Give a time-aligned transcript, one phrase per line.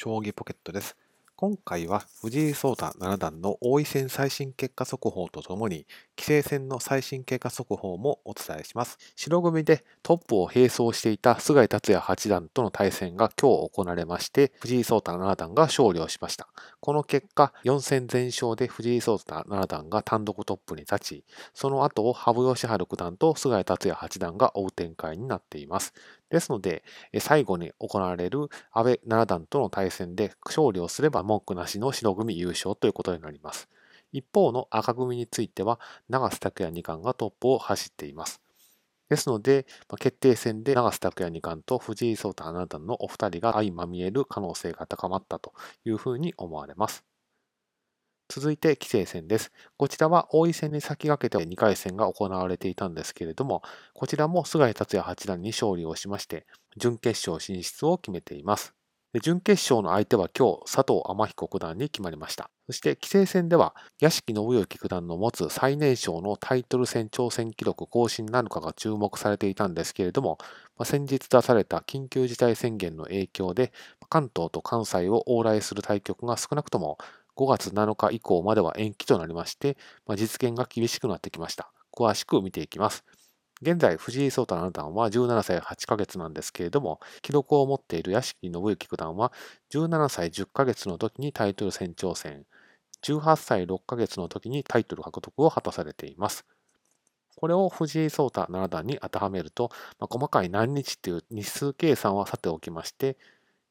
[0.00, 0.96] 将棋ポケットです。
[1.34, 5.86] 今回は藤井聡太七段の王位戦最新結果速報とともに、
[6.16, 8.96] 棋聖戦の最新結果速報もお伝えします。
[9.16, 16.46] 白組でトップを並走していた菅井達也八段との対戦が今日行われまして、藤井聡太七段が勝利をしました。
[16.78, 21.24] この結果、4戦全勝で藤井聡太七段が単独トップに立ち、
[21.54, 25.92] その後を羽生善治九段と菅井達也八段が追う展開になっています。
[26.30, 26.84] ですので、
[27.20, 33.68] 最後に行われる安倍七段との対戦で勝利をすれば文句なしの白組優勝ということになります。
[34.12, 38.40] 一方の赤組については、長瀬拓也二冠がトップを走っています。
[39.08, 39.66] ですので、
[39.98, 47.04] 決定戦で長瀬拓也二冠と藤井聡太七段のお二人が相まみえる可能性が高まったというふうに思われます。
[48.30, 49.52] 続いて棋聖戦です。
[49.78, 53.62] こちらは王位戦に先駆けて2回戦が行われていたんですけれども、
[53.94, 56.46] こちらも菅井達也八段に勝利をしまして、
[56.76, 58.74] 準決勝進出を決めています。
[59.22, 62.50] 準決勝の相手は今日、佐藤天彦九段に決まりました。
[62.66, 70.36] そして棋聖戦では、屋敷信之九段の持つ最年少のタイトル戦挑戦記録更新なのかが注目されていたんですけれども、
[70.76, 73.72] まあ、先日出された緊急事態宣言の影響で、
[74.10, 76.98] 関東と関西を往来する対局が少なくとも
[77.38, 81.70] 5月7日以降までは延期となりまして、まあ、実現が厳しくなってきました。
[81.96, 83.04] 詳しく見ていきます。
[83.62, 89.32] 現在、藤井聡太七段は17歳8ヶ月なんですけれども、記録を持っている屋敷信之九段は
[89.70, 92.44] 17歳10ヶ月の時にタイトル戦挑戦、
[93.02, 96.44] 18歳6ヶ月の時にタイトル獲得を果たされています。
[97.36, 103.16] これを藤井聡太七段に当てはめると、まあ、細かい何日っていう日数計算はさておきまして、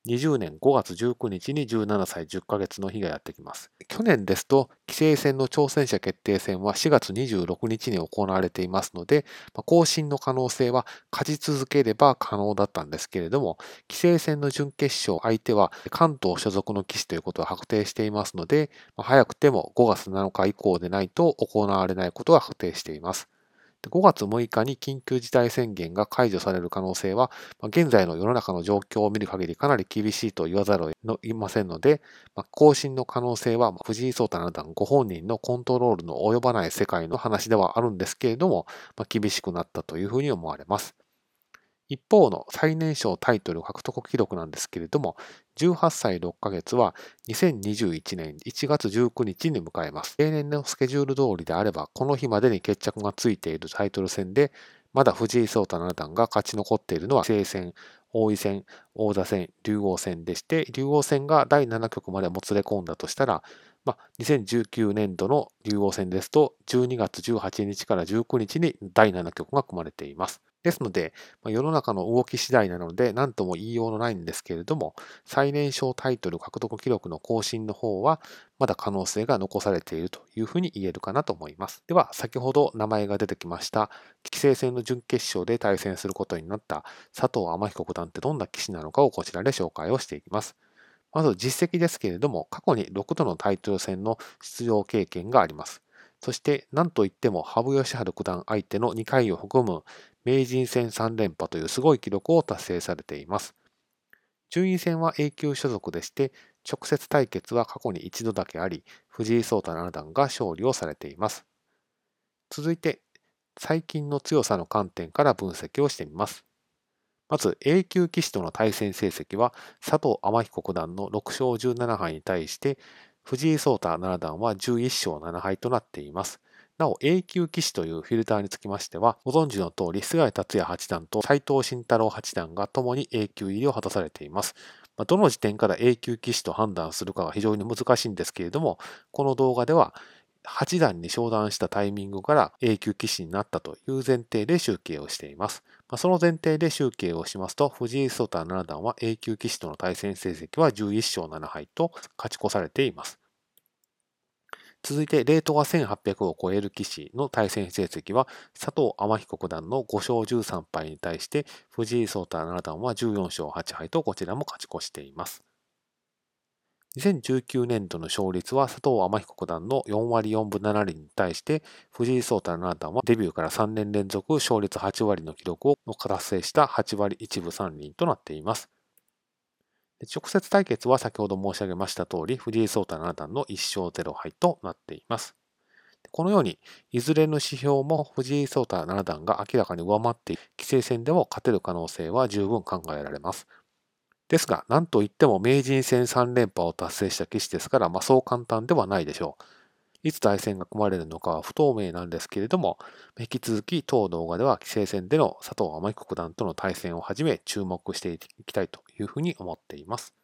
[0.08, 3.72] 20年5月19日に17歳10ヶ月の日がやってきます。
[3.88, 13.58] 去年ですと、棋聖戦の挑戦者決定戦は4月26日に行われていますので、更新の可能性は勝ち続ければ可能だったんですけれども、
[13.90, 23.28] 棋聖戦の準決勝相手は関東所属の棋士ということは確定していますので、早くても5月7日以降でないと行われないことが確定しています。
[23.90, 27.32] 5月6日に緊急事態宣言が解除される可能性は、
[27.64, 30.92] 現在の世の中の状況を見る限りかなり厳しいと言わざるを
[31.22, 32.02] 得ませんので、
[32.52, 38.66] 更新の可能性は藤井聡太七段ご本人のコントロールの及ばない世界の話ではあるんですけれども、
[39.10, 41.07] 厳しくなったというふうに思われます。
[41.90, 45.16] 一方の最年少タイトル獲得記録なんですけれども、
[45.58, 46.96] 18歳6ヶ月は
[47.30, 50.16] 2021年1月19日に迎えます。
[50.18, 54.52] 例年のスケジュール通りであれば、この日までに決着がついているタイトル戦で、
[54.94, 57.74] まだ藤井聡太七段が勝ち残っているのは、棋聖戦、
[58.14, 58.66] 王位戦、
[58.96, 63.44] 王座戦、竜王戦でして、竜王戦が第7局までもつれ込んだとしたら、
[63.86, 70.42] まあ、2019年度の竜王戦ですと、12月18日から19日に第7局が組まれています。
[70.68, 71.14] ですので、
[71.44, 78.20] ま、世の中の動き次第なので何とも言いようのないんですけれども、最年少タイトル獲得記録の更新の方は、
[78.60, 81.84] まだ可能性が残されているというふうに言えるかなと思います。
[81.88, 83.90] では、先ほど名前が出てきました、
[84.30, 86.84] 棋聖戦の準決勝で対戦することになった
[87.16, 90.58] 佐藤天彦九段ってどんな棋士なのかをこちらで紹介をしていきます。
[91.14, 95.82] まず実績ですけれども、過去に6度のタイトル戦の出場経験があります。
[96.20, 99.84] そして、なんといっても羽生善治九段相手の2回を含む
[100.28, 103.56] 名人戦3連覇というすごい記録を達成されています。
[104.50, 106.34] 順位戦は A 級所属でして、
[106.70, 111.46] 直接対決は過去に一度だけあり、藤井聡太七段が勝利をされています。
[112.50, 113.00] 続いて、
[113.58, 116.44] 最近の強さの観点から分析をしてみます。
[117.30, 122.78] まず A 級棋士との対戦成績は佐藤天彦九段の6勝17敗に対して
[123.24, 126.42] 藤井聡太七段は11勝7敗となっています。
[126.78, 134.54] なお A 級棋士というフィルターにつきましては、ご存知の通り、菅井達也八段と斎藤慎太郎八段が共に A 級入りを果たされています。
[135.08, 138.78] どの時点から A 級棋士と判断するかは非常に難しいんですけれども、
[139.12, 139.96] この動画では
[140.44, 145.64] 八段に昇段したタイミングから A 級棋士になったという前提で集計をしています。
[145.98, 153.20] その前提で集計をしますと、藤井聡太七段は A 級棋士との対戦成績は11勝7敗と勝ち越されています。
[154.90, 158.26] 続いて、レートが1800を超える棋士の対戦成績は、
[158.58, 165.44] 佐藤天彦九段の5勝13敗に対して、藤井聡太七段は14勝8敗とこちらも勝ち越しています。
[166.98, 178.77] 2019年度の勝率は佐藤天彦九段の4割4分7厘に対して、藤井聡太七段はデビューから3年連続勝率8割の記録を達成した8割1分3厘となっています。
[180.04, 185.36] 直接対決は先ほど申し上げました通り、藤井聡太七段の1勝0敗となっています。
[186.12, 186.60] このように、
[186.92, 193.48] いずれの指標も藤井聡太七段が明らかに上回って、棋聖戦でも勝てる可能性は十分考えられます。
[194.30, 199.44] ですが、なんといっても名人戦3連覇を達成した棋士ですから、まあ、そう簡単ではないでしょう。
[200.08, 202.80] いつ対戦が組まれるのかは不透明なんですけれども、
[203.20, 210.17] 引き続き当動画では棋聖戦での佐藤天彦九段との対戦をはじめ注目していきたいというふうに思っています。